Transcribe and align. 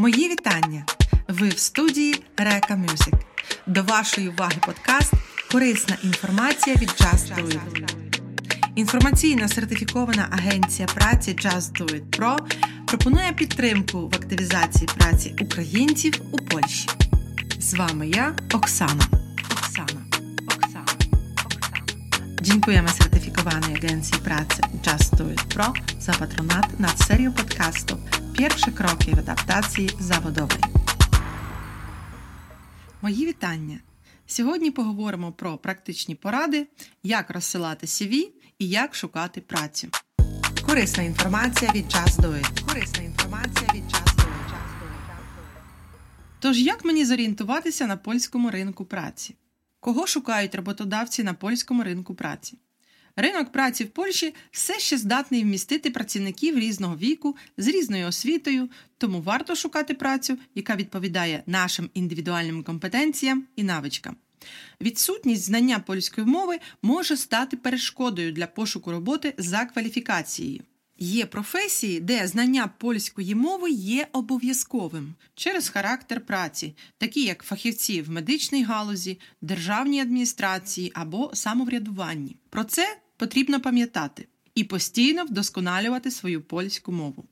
Мої 0.00 0.28
вітання! 0.28 0.84
Ви 1.28 1.48
в 1.48 1.58
студії 1.58 2.22
Река 2.36 2.76
Мюзик. 2.76 3.14
До 3.66 3.82
вашої 3.82 4.28
уваги 4.28 4.56
подкаст 4.66 5.12
Корисна 5.52 5.96
інформація 6.04 6.76
від 6.76 6.88
Just 6.88 7.34
Do 7.36 7.46
It. 7.46 7.94
Інформаційна 8.74 9.48
сертифікована 9.48 10.28
агенція 10.30 10.88
праці 10.88 11.36
Just 11.44 11.80
Do 11.80 11.84
It 11.84 12.18
Pro 12.18 12.38
пропонує 12.86 13.32
підтримку 13.32 14.08
в 14.08 14.14
активізації 14.14 14.88
праці 14.98 15.34
українців 15.40 16.12
у 16.32 16.36
Польщі. 16.36 16.88
З 17.58 17.74
вами 17.74 18.08
я, 18.08 18.34
Оксана. 18.52 19.04
Оксана. 19.50 20.00
Оксана. 20.46 20.94
Оксана. 21.44 21.78
Dziękujemy 22.42 22.88
certyfikowanej 22.98 23.74
agencji 23.74 24.18
pracy 24.18 24.60
Just 24.86 25.10
Do 25.16 25.24
It 25.34 25.44
Pro 25.54 25.72
za 26.00 26.12
patronat 26.12 26.80
nad 26.80 26.96
serią 27.06 27.32
podcastów 27.32 28.07
Pierwsze 28.38 28.72
kroki 28.72 29.14
w 29.14 29.18
адаптації 29.18 29.90
заводової. 30.00 30.62
Мої 33.02 33.26
вітання! 33.26 33.78
Сьогодні 34.26 34.70
поговоримо 34.70 35.32
про 35.32 35.58
практичні 35.58 36.14
поради, 36.14 36.66
як 37.02 37.30
розсилати 37.30 37.86
CV 37.86 38.28
і 38.58 38.68
як 38.68 38.94
шукати 38.94 39.40
працю. 39.40 39.88
Корисна 40.66 41.02
інформація 41.02 41.72
від 41.74 41.86
Do 41.86 42.32
It. 42.32 42.66
Корисна 42.66 43.02
інформація 43.02 43.70
від 43.74 43.84
Do 43.84 44.02
It. 44.04 44.54
Тож, 46.38 46.58
як 46.58 46.84
мені 46.84 47.04
зорієнтуватися 47.04 47.86
на 47.86 47.96
польському 47.96 48.50
ринку 48.50 48.84
праці? 48.84 49.34
Кого 49.80 50.06
шукають 50.06 50.54
роботодавці 50.54 51.22
на 51.22 51.34
польському 51.34 51.82
ринку 51.82 52.14
праці? 52.14 52.58
Ринок 53.20 53.52
праці 53.52 53.84
в 53.84 53.88
Польщі 53.88 54.34
все 54.50 54.78
ще 54.78 54.98
здатний 54.98 55.42
вмістити 55.42 55.90
працівників 55.90 56.58
різного 56.58 56.96
віку 56.96 57.36
з 57.56 57.66
різною 57.66 58.06
освітою, 58.06 58.68
тому 58.98 59.20
варто 59.20 59.54
шукати 59.54 59.94
працю, 59.94 60.38
яка 60.54 60.76
відповідає 60.76 61.42
нашим 61.46 61.90
індивідуальним 61.94 62.62
компетенціям 62.62 63.44
і 63.56 63.62
навичкам. 63.62 64.16
Відсутність 64.80 65.42
знання 65.42 65.78
польської 65.78 66.26
мови 66.26 66.58
може 66.82 67.16
стати 67.16 67.56
перешкодою 67.56 68.32
для 68.32 68.46
пошуку 68.46 68.90
роботи 68.90 69.34
за 69.38 69.64
кваліфікацією. 69.64 70.62
Є 70.98 71.26
професії, 71.26 72.00
де 72.00 72.26
знання 72.26 72.70
польської 72.78 73.34
мови 73.34 73.70
є 73.70 74.06
обов'язковим 74.12 75.14
через 75.34 75.68
характер 75.68 76.20
праці, 76.20 76.74
такі 76.98 77.24
як 77.24 77.42
фахівці 77.42 78.02
в 78.02 78.10
медичній 78.10 78.64
галузі, 78.64 79.18
державній 79.42 80.00
адміністрації 80.00 80.92
або 80.94 81.30
самоврядуванні. 81.34 82.36
Про 82.50 82.64
це 82.64 82.98
потрібно 83.18 83.60
пам'ятати 83.60 84.28
і 84.54 84.64
постійно 84.64 85.24
вдосконалювати 85.24 86.10
свою 86.10 86.42
польську 86.42 86.92
мову. 86.92 87.24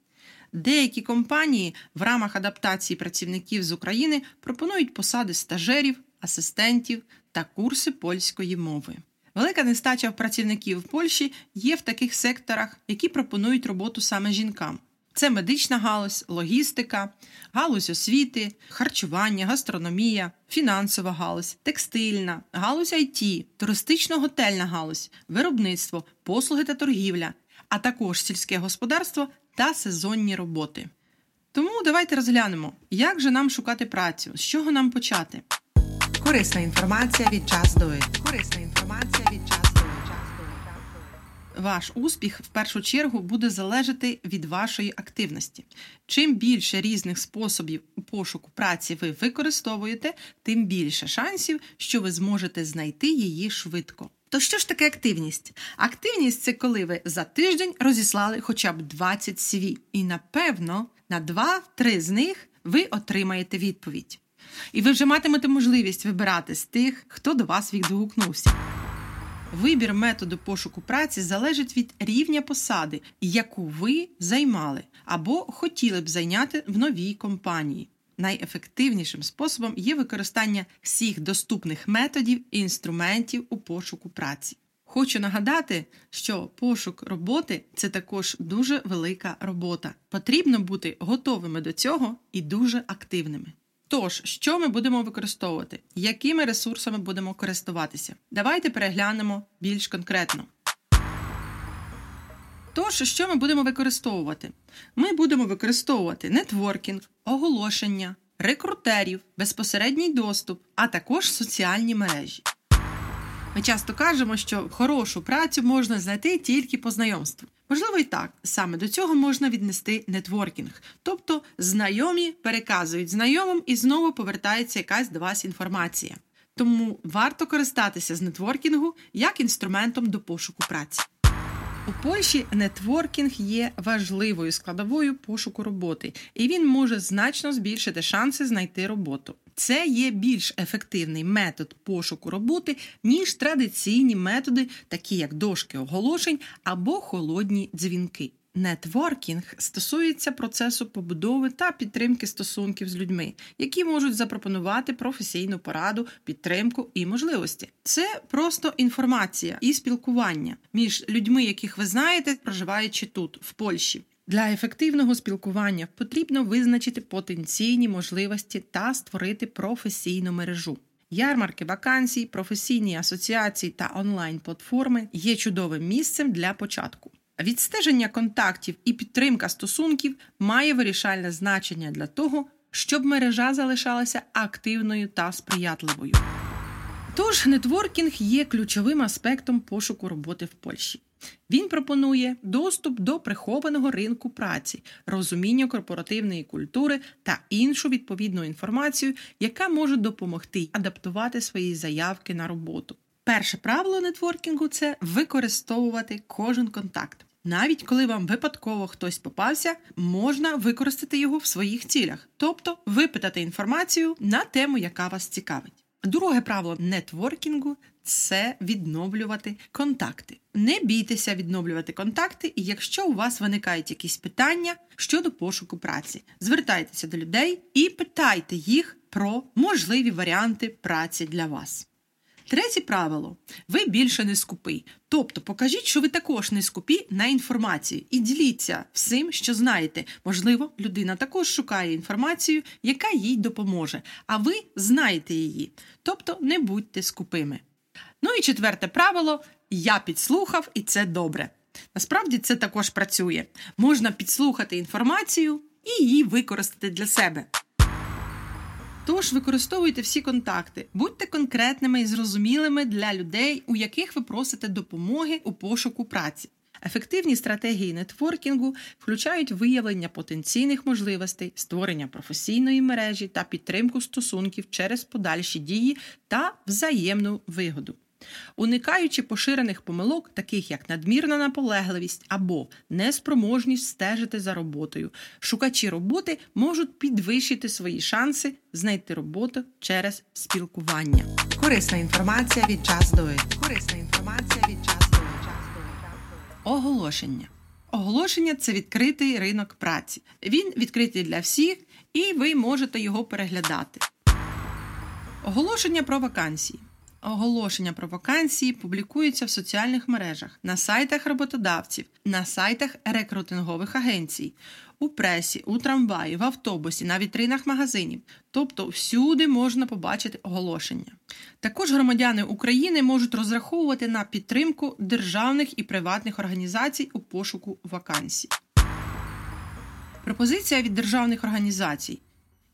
Деякі 0.53 1.03
компанії 1.03 1.75
в 1.95 2.03
рамах 2.03 2.37
адаптації 2.37 2.97
працівників 2.97 3.63
з 3.63 3.73
України 3.73 4.23
пропонують 4.41 4.95
посади 4.95 5.35
стажерів, 5.35 6.01
асистентів 6.21 7.03
та 7.33 7.45
курси 7.45 7.93
польської 7.93 8.57
мови. 8.57 8.97
Велика 9.35 9.65
нестача 9.65 10.13
працівників 10.13 10.79
в 10.79 10.83
Польщі 10.83 11.33
є 11.55 11.75
в 11.75 11.81
таких 11.81 12.15
секторах, 12.15 12.81
які 12.89 13.09
пропонують 13.09 13.67
роботу 13.67 14.01
саме 14.01 14.33
жінкам. 14.33 14.79
Це 15.17 15.31
медична 15.31 15.79
галузь, 15.79 16.25
логістика, 16.29 17.09
галузь 17.53 17.91
освіти, 17.91 18.53
харчування, 18.69 19.47
гастрономія, 19.47 20.33
фінансова 20.49 21.13
галузь, 21.13 21.57
текстильна, 21.63 22.43
галузь 22.53 22.93
IT, 22.93 23.45
туристично-готельна 23.59 24.67
галузь, 24.67 25.11
виробництво, 25.29 26.05
послуги 26.23 26.65
та 26.65 26.75
торгівля, 26.75 27.35
а 27.69 27.79
також 27.79 28.23
сільське 28.23 28.59
господарство 28.59 29.29
та 29.55 29.75
сезонні 29.75 30.37
роботи. 30.37 30.89
Тому 31.53 31.83
давайте 31.85 32.17
розглянемо, 32.17 32.73
як 32.91 33.21
же 33.21 33.31
нам 33.31 33.51
шукати 33.51 33.87
працю, 33.87 34.31
з 34.35 34.41
чого 34.41 34.73
нам 34.73 34.91
почати. 34.91 35.43
Корисна 36.25 36.61
інформація 36.61 37.29
від 37.33 37.43
Do 37.43 37.91
It. 37.91 38.23
Корисна 38.23 38.61
інформація 38.61 39.29
від 39.33 39.41
It. 39.41 39.66
Ваш 41.57 41.93
успіх 41.95 42.41
в 42.41 42.47
першу 42.47 42.81
чергу 42.81 43.21
буде 43.21 43.51
залежати 43.51 44.19
від 44.25 44.45
вашої 44.45 44.95
активності. 44.97 45.65
Чим 46.07 46.35
більше 46.35 46.81
різних 46.81 47.19
способів 47.19 47.81
пошуку 48.11 48.51
праці 48.55 48.99
ви 49.01 49.11
використовуєте, 49.21 50.15
тим 50.43 50.67
більше 50.67 51.09
шансів, 51.09 51.61
що 51.77 52.01
ви 52.01 52.13
зможете 52.13 52.65
знайти 52.65 53.09
її 53.09 53.51
швидко. 53.51 54.11
То 54.29 54.41
що 54.41 54.59
ж 54.59 54.69
таке 54.69 54.87
активність? 54.87 55.57
Активність 55.77 56.43
це 56.43 56.53
коли 56.53 56.85
ви 56.85 57.01
за 57.05 57.25
тиждень 57.25 57.75
розіслали 57.81 58.41
хоча 58.41 58.73
б 58.73 58.83
20 58.83 59.37
CV, 59.37 59.79
і 59.93 60.05
напевно 60.05 60.87
на 61.09 61.21
2-3 61.21 62.01
з 62.01 62.11
них 62.11 62.49
ви 62.65 62.85
отримаєте 62.85 63.59
відповідь. 63.59 64.19
І 64.73 64.83
ви 64.83 64.93
вже 64.93 65.07
матимете 65.07 65.49
можливість 65.49 66.05
вибирати 66.05 66.55
з 66.55 66.65
тих, 66.65 67.05
хто 67.09 67.35
до 67.35 67.45
вас 67.45 67.75
відгукнувся. 67.75 68.76
Вибір 69.61 69.95
методу 69.95 70.39
пошуку 70.39 70.81
праці 70.81 71.23
залежить 71.23 71.77
від 71.77 71.95
рівня 71.99 72.43
посади, 72.43 73.03
яку 73.21 73.67
ви 73.67 74.09
займали 74.19 74.83
або 75.05 75.35
хотіли 75.35 76.01
б 76.01 76.09
зайняти 76.09 76.65
в 76.67 76.79
новій 76.79 77.15
компанії. 77.15 77.89
Найефективнішим 78.19 79.23
способом 79.23 79.75
є 79.77 79.95
використання 79.95 80.67
всіх 80.83 81.21
доступних 81.21 81.89
методів 81.89 82.45
і 82.51 82.59
інструментів 82.59 83.47
у 83.49 83.57
пошуку 83.57 84.09
праці. 84.09 84.57
Хочу 84.85 85.21
нагадати, 85.21 85.85
що 86.11 86.47
пошук 86.47 87.03
роботи 87.03 87.65
це 87.75 87.89
також 87.89 88.37
дуже 88.39 88.83
велика 88.85 89.37
робота. 89.41 89.95
Потрібно 90.09 90.59
бути 90.59 90.97
готовими 91.01 91.61
до 91.61 91.73
цього 91.73 92.17
і 92.33 92.43
дуже 92.43 92.85
активними. 92.87 93.53
Тож, 93.89 94.21
що 94.25 94.59
ми 94.59 94.69
будемо 94.69 95.03
використовувати, 95.03 95.81
якими 95.95 96.45
ресурсами 96.45 96.99
будемо 96.99 97.35
користуватися? 97.35 98.15
Давайте 98.31 98.71
переглянемо 98.71 99.43
більш 99.61 99.89
конкретно. 99.89 100.45
Тож, 102.73 103.03
що 103.03 103.29
ми 103.29 103.35
будемо 103.35 103.63
використовувати? 103.63 104.51
Ми 104.97 105.13
будемо 105.13 105.45
використовувати 105.45 106.31
нетворкінг, 106.31 107.01
оголошення, 107.25 108.17
рекрутерів, 108.39 109.21
безпосередній 109.39 110.13
доступ, 110.13 110.63
а 110.75 110.87
також 110.87 111.33
соціальні 111.33 111.95
мережі. 111.95 112.43
Ми 113.57 113.63
часто 113.63 113.95
кажемо, 113.95 114.37
що 114.37 114.69
хорошу 114.71 115.23
працю 115.23 115.63
можна 115.63 116.01
знайти 116.01 116.39
тільки 116.39 116.79
по 116.79 116.91
знайомству. 116.91 117.49
Можливо, 117.69 117.99
і 117.99 118.05
так 118.05 118.33
саме 118.43 118.79
до 118.79 118.89
цього 118.89 119.15
можна 119.15 119.51
віднести 119.51 120.05
нетворкінг, 120.07 120.83
тобто 121.03 121.43
знайомі 121.59 122.33
переказують 122.33 123.09
знайомим 123.09 123.63
і 123.67 123.77
знову 123.77 124.13
повертається 124.13 124.79
якась 124.79 125.11
до 125.11 125.19
вас 125.19 125.45
інформація. 125.45 126.17
Тому 126.57 127.01
варто 127.05 127.47
користатися 127.47 128.17
з 128.17 128.23
нетворкінгу 128.23 128.95
як 129.13 129.41
інструментом 129.41 130.07
до 130.07 130.21
пошуку 130.21 130.63
праці. 130.69 131.03
У 131.89 132.03
Польщі 132.03 132.47
нетворкінг 132.53 133.33
є 133.39 133.73
важливою 133.77 134.53
складовою 134.53 135.15
пошуку 135.15 135.63
роботи, 135.63 136.13
і 136.35 136.49
він 136.49 136.67
може 136.67 137.01
значно 137.01 137.53
збільшити 137.53 138.03
шанси 138.03 138.47
знайти 138.47 138.87
роботу. 138.87 139.35
Це 139.57 139.87
є 139.87 140.11
більш 140.11 140.55
ефективний 140.59 141.25
метод 141.25 141.77
пошуку 141.83 142.31
роботи, 142.31 142.77
ніж 143.05 143.35
традиційні 143.35 144.17
методи, 144.17 144.69
такі 144.89 145.17
як 145.17 145.35
дошки 145.35 145.79
оголошень 145.79 146.39
або 146.65 146.93
холодні 146.93 147.71
дзвінки. 147.75 148.33
Нетворкінг 148.55 149.55
стосується 149.59 150.33
процесу 150.33 150.87
побудови 150.87 151.51
та 151.51 151.73
підтримки 151.73 152.27
стосунків 152.27 152.89
з 152.89 152.97
людьми, 152.97 153.35
які 153.59 153.85
можуть 153.85 154.17
запропонувати 154.17 154.93
професійну 154.93 155.59
пораду, 155.59 156.07
підтримку 156.25 156.91
і 156.95 157.07
можливості. 157.07 157.69
Це 157.83 158.21
просто 158.29 158.73
інформація 158.77 159.59
і 159.61 159.73
спілкування 159.73 160.57
між 160.73 161.05
людьми, 161.09 161.45
яких 161.45 161.79
ви 161.79 161.87
знаєте, 161.87 162.37
проживаючи 162.45 163.07
тут, 163.07 163.39
в 163.43 163.53
Польщі. 163.53 164.05
Для 164.29 164.51
ефективного 164.51 165.15
спілкування 165.15 165.89
потрібно 165.95 166.45
визначити 166.45 167.01
потенційні 167.01 167.89
можливості 167.89 168.61
та 168.71 168.95
створити 168.95 169.47
професійну 169.47 170.33
мережу. 170.33 170.79
Ярмарки 171.11 171.65
вакансій, 171.65 172.27
професійні 172.27 172.97
асоціації 172.97 173.73
та 173.73 173.93
онлайн-платформи 173.95 175.09
є 175.13 175.37
чудовим 175.37 175.89
місцем 175.89 176.33
для 176.33 176.53
початку. 176.53 177.11
Відстеження 177.41 178.09
контактів 178.09 178.75
і 178.85 178.93
підтримка 178.93 179.49
стосунків 179.49 180.17
має 180.39 180.75
вирішальне 180.75 181.33
значення 181.33 181.91
для 181.91 182.07
того, 182.07 182.47
щоб 182.71 183.05
мережа 183.05 183.55
залишалася 183.55 184.23
активною 184.33 185.09
та 185.09 185.33
сприятливою. 185.33 186.13
Тож 187.15 187.47
нетворкінг 187.47 188.13
є 188.19 188.45
ключовим 188.45 189.03
аспектом 189.03 189.61
пошуку 189.61 190.09
роботи 190.09 190.45
в 190.45 190.55
Польщі. 190.55 191.06
Він 191.51 191.69
пропонує 191.69 192.37
доступ 192.43 193.01
до 193.01 193.21
прихованого 193.21 193.91
ринку 193.91 194.31
праці, 194.31 194.83
розуміння 195.07 195.67
корпоративної 195.67 196.45
культури 196.45 197.01
та 197.23 197.41
іншу 197.51 197.89
відповідну 197.89 198.45
інформацію, 198.45 199.15
яка 199.41 199.69
може 199.69 199.97
допомогти 199.97 200.69
адаптувати 200.73 201.41
свої 201.41 201.75
заявки 201.75 202.35
на 202.35 202.49
роботу. 202.49 202.97
Перше 203.25 203.57
правило 203.57 204.01
нетворкінгу 204.01 204.69
це 204.69 204.97
використовувати 205.01 206.23
кожен 206.27 206.69
контакт. 206.69 207.27
Навіть 207.45 207.83
коли 207.83 208.07
вам 208.07 208.27
випадково 208.27 208.87
хтось 208.87 209.19
попався, 209.19 209.77
можна 209.97 210.57
використати 210.57 211.19
його 211.19 211.39
в 211.39 211.47
своїх 211.47 211.87
цілях, 211.87 212.29
тобто 212.37 212.79
випитати 212.87 213.41
інформацію 213.41 214.17
на 214.21 214.45
тему, 214.45 214.79
яка 214.79 215.09
вас 215.09 215.27
цікавить. 215.27 215.85
Друге 216.05 216.41
правило 216.41 216.77
нетворкінгу 216.79 217.77
це 218.07 218.57
відновлювати 218.61 219.57
контакти. 219.73 220.39
Не 220.55 220.81
бійтеся 220.81 221.35
відновлювати 221.35 221.93
контакти, 221.93 222.53
і 222.57 222.63
якщо 222.63 223.07
у 223.07 223.15
вас 223.15 223.41
виникають 223.41 223.91
якісь 223.91 224.17
питання 224.17 224.77
щодо 224.97 225.31
пошуку 225.31 225.79
праці, 225.79 226.25
звертайтеся 226.41 227.07
до 227.07 227.17
людей 227.17 227.61
і 227.75 227.89
питайте 227.89 228.57
їх 228.57 228.97
про 229.11 229.43
можливі 229.55 230.11
варіанти 230.11 230.69
праці 230.69 231.27
для 231.27 231.47
вас. 231.47 231.89
Третє 232.49 232.81
правило: 232.81 233.37
ви 233.69 233.87
більше 233.87 234.25
не 234.25 234.37
скупий. 234.37 234.87
Тобто 235.09 235.41
покажіть, 235.41 235.85
що 235.85 236.01
ви 236.01 236.09
також 236.09 236.53
не 236.53 236.63
скупі 236.63 237.07
на 237.11 237.27
інформацію 237.27 238.03
і 238.11 238.19
діліться 238.19 238.85
всім, 238.93 239.33
що 239.33 239.55
знаєте. 239.55 240.05
Можливо, 240.25 240.73
людина 240.81 241.17
також 241.17 241.49
шукає 241.49 241.93
інформацію, 241.93 242.63
яка 242.83 243.11
їй 243.11 243.37
допоможе, 243.37 244.03
а 244.27 244.37
ви 244.37 244.55
знаєте 244.77 245.35
її. 245.35 245.73
Тобто 246.03 246.39
не 246.41 246.59
будьте 246.59 247.03
скупими. 247.03 247.61
Ну 248.23 248.31
і 248.39 248.41
четверте 248.41 248.89
правило: 248.89 249.43
я 249.71 249.99
підслухав, 249.99 250.69
і 250.75 250.83
це 250.83 251.07
добре. 251.07 251.51
Насправді 251.95 252.39
це 252.39 252.57
також 252.57 252.91
працює. 252.91 253.45
Можна 253.77 254.13
підслухати 254.13 254.77
інформацію 254.77 255.61
і 255.85 256.05
її 256.05 256.23
використати 256.23 256.91
для 256.91 257.07
себе. 257.07 257.47
Тож 259.07 259.33
використовуйте 259.33 260.01
всі 260.01 260.21
контакти, 260.21 260.87
будьте 260.95 261.27
конкретними 261.27 262.01
і 262.01 262.07
зрозумілими 262.07 262.85
для 262.85 263.15
людей, 263.15 263.63
у 263.67 263.77
яких 263.77 264.17
ви 264.17 264.23
просите 264.23 264.69
допомоги 264.69 265.41
у 265.45 265.53
пошуку 265.53 266.05
праці. 266.05 266.51
Ефективні 266.87 267.37
стратегії 267.37 267.93
нетворкінгу 267.93 268.75
включають 268.99 269.53
виявлення 269.53 270.09
потенційних 270.09 270.87
можливостей, 270.87 271.53
створення 271.55 272.07
професійної 272.07 272.83
мережі 272.83 273.29
та 273.29 273.45
підтримку 273.45 274.01
стосунків 274.01 274.65
через 274.71 275.05
подальші 275.05 275.59
дії 275.59 275.97
та 276.29 276.55
взаємну 276.67 277.41
вигоду. 277.47 277.95
Уникаючи 278.57 279.23
поширених 279.23 279.83
помилок, 279.83 280.31
таких 280.35 280.71
як 280.71 280.89
надмірна 280.89 281.39
наполегливість 281.39 282.25
або 282.29 282.69
неспроможність 282.91 283.87
стежити 283.87 284.41
за 284.41 284.55
роботою, 284.55 285.11
шукачі 285.41 285.89
роботи 285.89 286.39
можуть 286.55 286.99
підвищити 286.99 287.69
свої 287.69 288.01
шанси 288.01 288.55
знайти 288.73 289.15
роботу 289.15 289.65
через 289.81 290.23
спілкування. 290.33 291.25
Корисна 291.61 291.99
інформація 291.99 292.67
від 292.67 292.87
час 292.87 293.13
до 293.13 293.29
Корисна 293.61 293.99
інформація 293.99 294.65
від 294.69 294.85
час 294.85 295.11
до 295.11 295.17
Оголошення. 296.71 297.49
Оголошення 297.91 298.55
це 298.55 298.73
відкритий 298.73 299.39
ринок 299.39 299.75
праці. 299.75 300.23
Він 300.43 300.73
відкритий 300.77 301.23
для 301.23 301.41
всіх, 301.41 301.79
і 302.13 302.33
ви 302.33 302.55
можете 302.55 303.01
його 303.01 303.25
переглядати. 303.25 304.01
Оголошення 305.45 306.03
про 306.03 306.19
вакансії. 306.19 306.81
Оголошення 307.21 307.93
про 307.93 308.09
вакансії 308.09 308.73
публікуються 308.73 309.45
в 309.45 309.51
соціальних 309.51 310.09
мережах, 310.09 310.59
на 310.63 310.77
сайтах 310.77 311.27
роботодавців, 311.27 312.05
на 312.25 312.45
сайтах 312.45 312.97
рекрутингових 313.05 313.97
агенцій, 313.97 314.55
у 314.99 315.09
пресі, 315.09 315.63
у 315.67 315.79
трамваї, 315.79 316.37
в 316.37 316.43
автобусі, 316.43 317.05
на 317.05 317.19
вітринах 317.19 317.67
магазинів. 317.67 318.21
Тобто 318.51 318.89
всюди 318.89 319.49
можна 319.49 319.87
побачити 319.87 320.39
оголошення. 320.43 321.13
Також 321.61 321.93
громадяни 321.93 322.43
України 322.43 323.03
можуть 323.03 323.35
розраховувати 323.35 324.09
на 324.09 324.25
підтримку 324.25 324.97
державних 324.99 325.79
і 325.79 325.83
приватних 325.83 326.39
організацій 326.39 327.11
у 327.13 327.21
пошуку 327.21 327.79
вакансій. 327.85 328.49
Пропозиція 330.25 330.83
від 330.83 330.95
державних 330.95 331.45
організацій. 331.45 332.21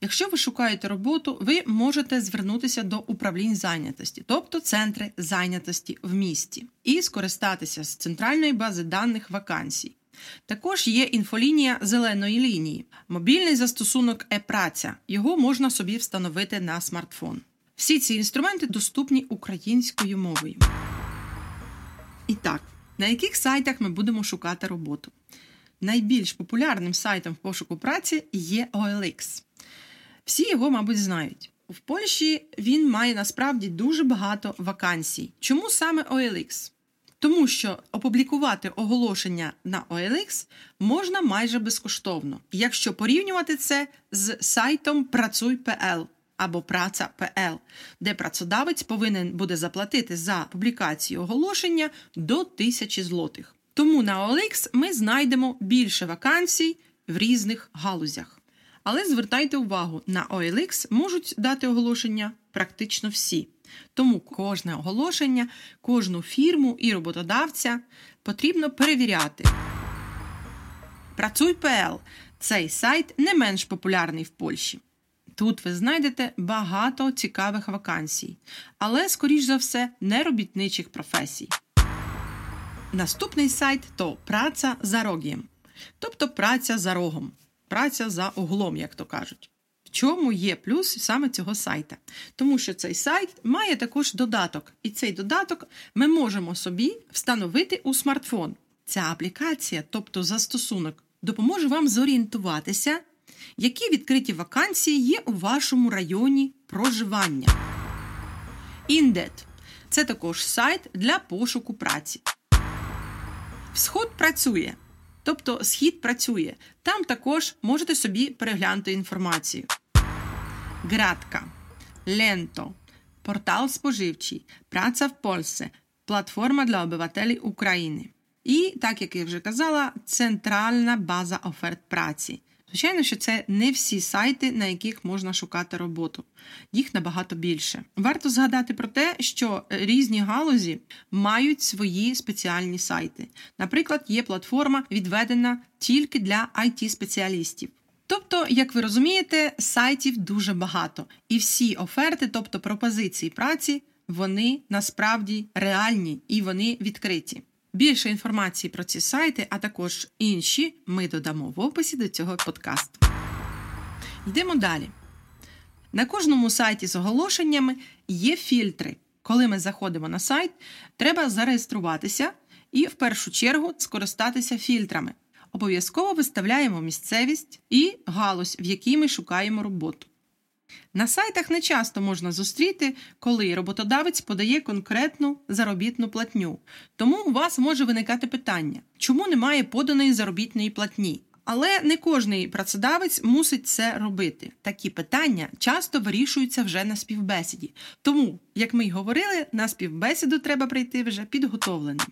Якщо 0.02 0.28
ви 0.28 0.36
шукаєте 0.38 0.88
роботу, 0.88 1.38
ви 1.40 1.62
можете 1.66 2.20
звернутися 2.20 2.82
до 2.82 2.98
управлінь 2.98 3.56
зайнятості, 3.56 4.24
тобто 4.26 4.60
центри 4.60 5.12
зайнятості 5.16 5.98
в 6.02 6.14
місті, 6.14 6.66
і 6.84 7.02
скористатися 7.02 7.84
з 7.84 7.96
центральної 7.96 8.52
бази 8.52 8.82
даних 8.82 9.30
вакансій. 9.30 9.92
Також 10.46 10.88
є 10.88 11.02
інфолінія 11.02 11.78
зеленої 11.80 12.40
лінії, 12.40 12.84
мобільний 13.08 13.56
застосунок 13.56 14.26
е-праця. 14.32 14.94
Його 15.08 15.36
можна 15.36 15.70
собі 15.70 15.96
встановити 15.96 16.60
на 16.60 16.80
смартфон. 16.80 17.40
Всі 17.76 17.98
ці 17.98 18.14
інструменти 18.14 18.66
доступні 18.66 19.22
українською 19.28 20.18
мовою. 20.18 20.56
І 22.26 22.34
так, 22.34 22.62
на 22.98 23.06
яких 23.06 23.36
сайтах 23.36 23.80
ми 23.80 23.90
будемо 23.90 24.24
шукати 24.24 24.66
роботу? 24.66 25.12
Найбільш 25.80 26.32
популярним 26.32 26.94
сайтом 26.94 27.32
в 27.32 27.36
пошуку 27.36 27.76
праці 27.76 28.24
є 28.32 28.68
OLX. 28.72 29.42
Всі 30.24 30.50
його, 30.50 30.70
мабуть, 30.70 30.98
знають. 30.98 31.52
В 31.68 31.78
Польщі 31.78 32.46
він 32.58 32.90
має 32.90 33.14
насправді 33.14 33.68
дуже 33.68 34.04
багато 34.04 34.54
вакансій. 34.58 35.32
Чому 35.40 35.70
саме 35.70 36.02
OLX? 36.02 36.72
Тому 37.18 37.46
що 37.46 37.78
опублікувати 37.92 38.68
оголошення 38.68 39.52
на 39.64 39.82
OLX 39.90 40.46
можна 40.80 41.20
майже 41.20 41.58
безкоштовно, 41.58 42.40
якщо 42.52 42.94
порівнювати 42.94 43.56
це 43.56 43.88
з 44.12 44.36
сайтом 44.40 45.04
Працуй.пл 45.04 46.02
або 46.36 46.62
Праця.пл, 46.62 47.54
де 48.00 48.14
працедавець 48.14 48.82
повинен 48.82 49.30
буде 49.30 49.56
заплатити 49.56 50.16
за 50.16 50.46
публікацію 50.50 51.22
оголошення 51.22 51.90
до 52.16 52.44
тисячі 52.44 53.02
злотих. 53.02 53.54
Тому 53.74 54.02
на 54.02 54.28
OLX 54.28 54.70
ми 54.72 54.92
знайдемо 54.92 55.56
більше 55.60 56.06
вакансій 56.06 56.76
в 57.08 57.18
різних 57.18 57.70
галузях. 57.72 58.41
Але 58.84 59.04
звертайте 59.04 59.56
увагу, 59.56 60.02
на 60.06 60.26
OLX 60.26 60.86
можуть 60.90 61.34
дати 61.38 61.68
оголошення 61.68 62.32
практично 62.50 63.08
всі. 63.08 63.48
Тому 63.94 64.20
кожне 64.20 64.74
оголошення, 64.74 65.48
кожну 65.80 66.22
фірму 66.22 66.76
і 66.80 66.92
роботодавця 66.92 67.80
потрібно 68.22 68.70
перевіряти. 68.70 69.44
Працуй.пл 71.16 71.96
цей 72.38 72.68
сайт 72.68 73.14
не 73.18 73.34
менш 73.34 73.64
популярний 73.64 74.24
в 74.24 74.28
Польщі. 74.28 74.80
Тут 75.34 75.64
ви 75.64 75.74
знайдете 75.74 76.32
багато 76.36 77.12
цікавих 77.12 77.68
вакансій, 77.68 78.36
але, 78.78 79.08
скоріш 79.08 79.44
за 79.44 79.56
все, 79.56 79.90
не 80.00 80.22
робітничих 80.22 80.88
професій. 80.88 81.48
Наступний 82.92 83.48
сайт 83.48 83.80
то 83.96 84.16
праця 84.24 84.76
за 84.82 85.02
рогiem, 85.02 85.42
тобто 85.98 86.28
праця 86.28 86.78
за 86.78 86.94
рогом 86.94 87.32
праця 87.72 88.10
за 88.10 88.28
углом, 88.34 88.76
як 88.76 88.94
то 88.94 89.06
кажуть. 89.06 89.50
В 89.84 89.90
чому 89.90 90.32
є 90.32 90.56
плюс 90.56 90.98
саме 90.98 91.28
цього 91.28 91.54
сайта? 91.54 91.96
Тому 92.36 92.58
що 92.58 92.74
цей 92.74 92.94
сайт 92.94 93.28
має 93.44 93.76
також 93.76 94.14
додаток, 94.14 94.72
і 94.82 94.90
цей 94.90 95.12
додаток 95.12 95.68
ми 95.94 96.08
можемо 96.08 96.54
собі 96.54 96.96
встановити 97.12 97.80
у 97.84 97.94
смартфон. 97.94 98.56
Ця 98.84 99.00
аплікація, 99.00 99.84
тобто 99.90 100.22
застосунок, 100.22 101.04
допоможе 101.22 101.68
вам 101.68 101.88
зорієнтуватися, 101.88 103.00
які 103.56 103.90
відкриті 103.90 104.32
вакансії 104.32 105.00
є 105.00 105.18
у 105.26 105.32
вашому 105.32 105.90
районі 105.90 106.54
проживання. 106.66 107.48
Індет 108.88 109.46
це 109.90 110.04
також 110.04 110.44
сайт 110.44 110.80
для 110.94 111.18
пошуку 111.18 111.74
праці. 111.74 112.20
Всход 113.74 114.10
працює. 114.18 114.74
Тобто 115.22 115.64
схід 115.64 116.00
працює. 116.00 116.54
Там 116.82 117.04
також 117.04 117.54
можете 117.62 117.94
собі 117.94 118.30
переглянути 118.30 118.92
інформацію. 118.92 119.64
Градка, 120.84 121.44
Ленто, 122.06 122.72
портал 123.22 123.68
споживчий, 123.68 124.46
праця 124.68 125.06
в 125.06 125.22
Польсі, 125.22 125.70
платформа 126.04 126.64
для 126.64 126.82
обивателів 126.82 127.46
України. 127.46 128.10
І, 128.44 128.74
так 128.80 129.02
як 129.02 129.16
я 129.16 129.24
вже 129.24 129.40
казала, 129.40 129.92
центральна 130.04 130.96
база 130.96 131.40
оферт 131.42 131.78
праці. 131.88 132.42
Звичайно, 132.72 133.02
що 133.02 133.16
це 133.16 133.44
не 133.48 133.70
всі 133.70 134.00
сайти, 134.00 134.52
на 134.52 134.66
яких 134.66 135.04
можна 135.04 135.32
шукати 135.32 135.76
роботу, 135.76 136.24
їх 136.72 136.94
набагато 136.94 137.36
більше. 137.36 137.84
Варто 137.96 138.30
згадати 138.30 138.74
про 138.74 138.88
те, 138.88 139.16
що 139.20 139.62
різні 139.70 140.20
галузі 140.20 140.80
мають 141.10 141.62
свої 141.62 142.14
спеціальні 142.14 142.78
сайти. 142.78 143.28
Наприклад, 143.58 144.04
є 144.08 144.22
платформа, 144.22 144.84
відведена 144.90 145.58
тільки 145.78 146.18
для 146.18 146.48
it 146.54 146.88
спеціалістів 146.88 147.68
Тобто, 148.06 148.46
як 148.48 148.74
ви 148.74 148.80
розумієте, 148.80 149.52
сайтів 149.58 150.18
дуже 150.18 150.54
багато, 150.54 151.06
і 151.28 151.38
всі 151.38 151.74
оферти, 151.74 152.28
тобто 152.28 152.60
пропозиції 152.60 153.30
праці, 153.30 153.82
вони 154.08 154.60
насправді 154.70 155.46
реальні 155.54 156.22
і 156.28 156.42
вони 156.42 156.78
відкриті. 156.80 157.42
Більше 157.74 158.10
інформації 158.10 158.70
про 158.70 158.84
ці 158.84 159.00
сайти, 159.00 159.46
а 159.50 159.58
також 159.58 160.08
інші, 160.18 160.74
ми 160.86 161.08
додамо 161.08 161.50
в 161.56 161.60
описі 161.60 161.96
до 161.96 162.08
цього 162.08 162.36
подкасту. 162.36 163.00
Йдемо 164.26 164.54
далі. 164.54 164.90
На 165.92 166.06
кожному 166.06 166.50
сайті 166.50 166.86
з 166.86 166.96
оголошеннями 166.96 167.76
є 168.08 168.36
фільтри. 168.36 168.96
Коли 169.22 169.48
ми 169.48 169.58
заходимо 169.58 170.08
на 170.08 170.18
сайт, 170.18 170.50
треба 170.96 171.30
зареєструватися 171.30 172.32
і 172.72 172.86
в 172.86 172.94
першу 172.94 173.30
чергу 173.30 173.74
скористатися 173.78 174.58
фільтрами. 174.58 175.14
Обов'язково 175.52 176.12
виставляємо 176.12 176.80
місцевість 176.80 177.60
і 177.70 177.96
галузь, 178.06 178.56
в 178.60 178.64
якій 178.64 178.96
ми 178.96 179.08
шукаємо 179.08 179.62
роботу. 179.62 180.06
На 180.94 181.06
сайтах 181.06 181.50
не 181.50 181.60
часто 181.60 182.00
можна 182.00 182.32
зустріти, 182.32 182.96
коли 183.18 183.54
роботодавець 183.54 184.20
подає 184.20 184.60
конкретну 184.60 185.38
заробітну 185.48 186.08
платню. 186.08 186.58
Тому 186.96 187.16
у 187.26 187.32
вас 187.32 187.58
може 187.58 187.84
виникати 187.84 188.26
питання, 188.26 188.80
чому 188.98 189.26
немає 189.26 189.64
поданої 189.64 190.12
заробітної 190.12 190.70
платні? 190.70 191.22
Але 191.44 191.80
не 191.80 191.96
кожний 191.96 192.48
працедавець 192.48 193.24
мусить 193.24 193.66
це 193.66 193.98
робити. 193.98 194.52
Такі 194.62 194.90
питання 194.90 195.48
часто 195.58 196.00
вирішуються 196.00 196.62
вже 196.62 196.84
на 196.84 196.96
співбесіді. 196.96 197.74
Тому, 198.02 198.38
як 198.54 198.74
ми 198.74 198.84
й 198.84 198.90
говорили, 198.90 199.46
на 199.52 199.68
співбесіду 199.68 200.38
треба 200.38 200.66
прийти 200.66 201.02
вже 201.02 201.24
підготовленим. 201.24 202.06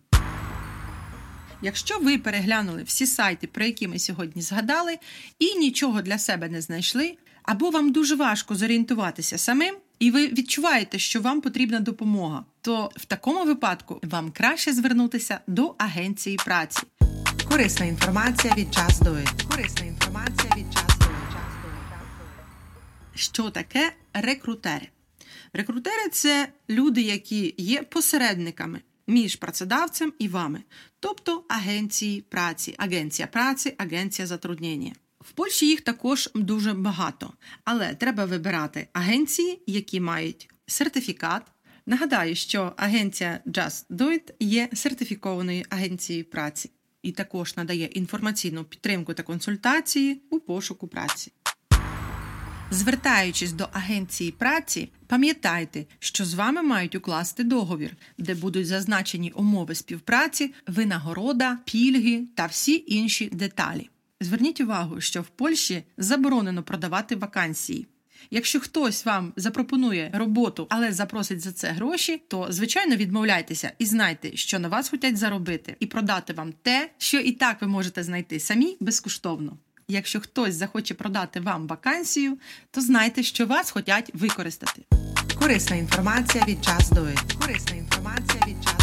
Якщо 1.62 1.98
ви 1.98 2.18
переглянули 2.18 2.82
всі 2.82 3.06
сайти, 3.06 3.46
про 3.46 3.64
які 3.64 3.88
ми 3.88 3.98
сьогодні 3.98 4.42
згадали, 4.42 4.98
і 5.38 5.54
нічого 5.54 6.02
для 6.02 6.18
себе 6.18 6.48
не 6.48 6.60
знайшли, 6.60 7.16
або 7.50 7.70
вам 7.70 7.92
дуже 7.92 8.14
важко 8.14 8.54
зорієнтуватися 8.54 9.38
самим, 9.38 9.74
і 9.98 10.10
ви 10.10 10.26
відчуваєте, 10.26 10.98
що 10.98 11.20
вам 11.20 11.40
потрібна 11.40 11.80
допомога, 11.80 12.44
то 12.60 12.90
в 12.96 13.04
такому 13.04 13.44
випадку 13.44 14.00
вам 14.02 14.30
краще 14.30 14.72
звернутися 14.72 15.40
до 15.46 15.74
агенції 15.78 16.36
праці. 16.44 16.82
Корисна 17.48 17.86
інформація 17.86 18.54
від 18.56 18.74
час 18.74 19.00
до 19.00 19.16
Корисна 19.50 19.86
інформація 19.86 20.52
від 20.56 20.72
час 20.72 20.98
до 20.98 21.04
Що 23.14 23.50
таке 23.50 23.92
рекрутери? 24.12 24.88
Рекрутери 25.52 26.08
це 26.12 26.48
люди, 26.68 27.02
які 27.02 27.54
є 27.58 27.82
посередниками 27.82 28.80
між 29.06 29.36
працедавцем 29.36 30.12
і 30.18 30.28
вами, 30.28 30.62
тобто 31.00 31.44
агенції 31.48 32.20
праці, 32.20 32.74
агенція 32.78 33.28
праці, 33.28 33.74
агенція 33.78 34.26
затруднення. 34.26 34.92
В 35.20 35.32
Польщі 35.32 35.66
їх 35.66 35.80
також 35.80 36.30
дуже 36.34 36.72
багато, 36.72 37.32
але 37.64 37.94
треба 37.94 38.24
вибирати 38.24 38.88
агенції, 38.92 39.62
які 39.66 40.00
мають 40.00 40.50
сертифікат. 40.66 41.42
Нагадаю, 41.86 42.34
що 42.34 42.72
агенція 42.76 43.40
Just 43.46 43.86
Do 43.90 44.08
It 44.08 44.32
є 44.40 44.68
сертифікованою 44.72 45.64
агенцією 45.70 46.24
праці 46.24 46.70
і 47.02 47.12
також 47.12 47.56
надає 47.56 47.86
інформаційну 47.86 48.64
підтримку 48.64 49.14
та 49.14 49.22
консультації 49.22 50.22
у 50.30 50.40
пошуку 50.40 50.88
праці. 50.88 51.32
Звертаючись 52.70 53.52
до 53.52 53.68
агенції 53.72 54.32
праці, 54.32 54.92
пам'ятайте, 55.06 55.84
що 55.98 56.24
з 56.24 56.34
вами 56.34 56.62
мають 56.62 56.94
укласти 56.94 57.44
договір, 57.44 57.96
де 58.18 58.34
будуть 58.34 58.66
зазначені 58.66 59.32
умови 59.32 59.74
співпраці, 59.74 60.54
винагорода, 60.66 61.58
пільги 61.64 62.26
та 62.34 62.46
всі 62.46 62.84
інші 62.86 63.28
деталі. 63.32 63.90
Зверніть 64.20 64.60
увагу, 64.60 65.00
що 65.00 65.22
в 65.22 65.28
Польщі 65.28 65.84
заборонено 65.96 66.62
продавати 66.62 67.16
вакансії. 67.16 67.86
Якщо 68.30 68.60
хтось 68.60 69.04
вам 69.04 69.32
запропонує 69.36 70.10
роботу, 70.14 70.66
але 70.70 70.92
запросить 70.92 71.40
за 71.40 71.52
це 71.52 71.68
гроші, 71.68 72.22
то 72.28 72.46
звичайно 72.50 72.96
відмовляйтеся 72.96 73.72
і 73.78 73.86
знайте, 73.86 74.36
що 74.36 74.58
на 74.58 74.68
вас 74.68 74.88
хочуть 74.88 75.16
заробити, 75.16 75.76
і 75.80 75.86
продати 75.86 76.32
вам 76.32 76.52
те, 76.62 76.90
що 76.98 77.18
і 77.18 77.32
так 77.32 77.60
ви 77.60 77.66
можете 77.68 78.02
знайти 78.02 78.40
самі 78.40 78.76
безкоштовно. 78.80 79.56
Якщо 79.88 80.20
хтось 80.20 80.54
захоче 80.54 80.94
продати 80.94 81.40
вам 81.40 81.66
вакансію, 81.66 82.38
то 82.70 82.80
знайте, 82.80 83.22
що 83.22 83.46
вас 83.46 83.70
хочуть 83.70 84.10
використати. 84.14 84.82
Корисна 85.38 85.76
інформація 85.76 86.44
від 86.48 86.64
час 86.64 86.90
до 86.90 87.08
Корисна 87.40 87.76
інформація 87.76 88.42
від 88.46 88.64
час 88.64 88.79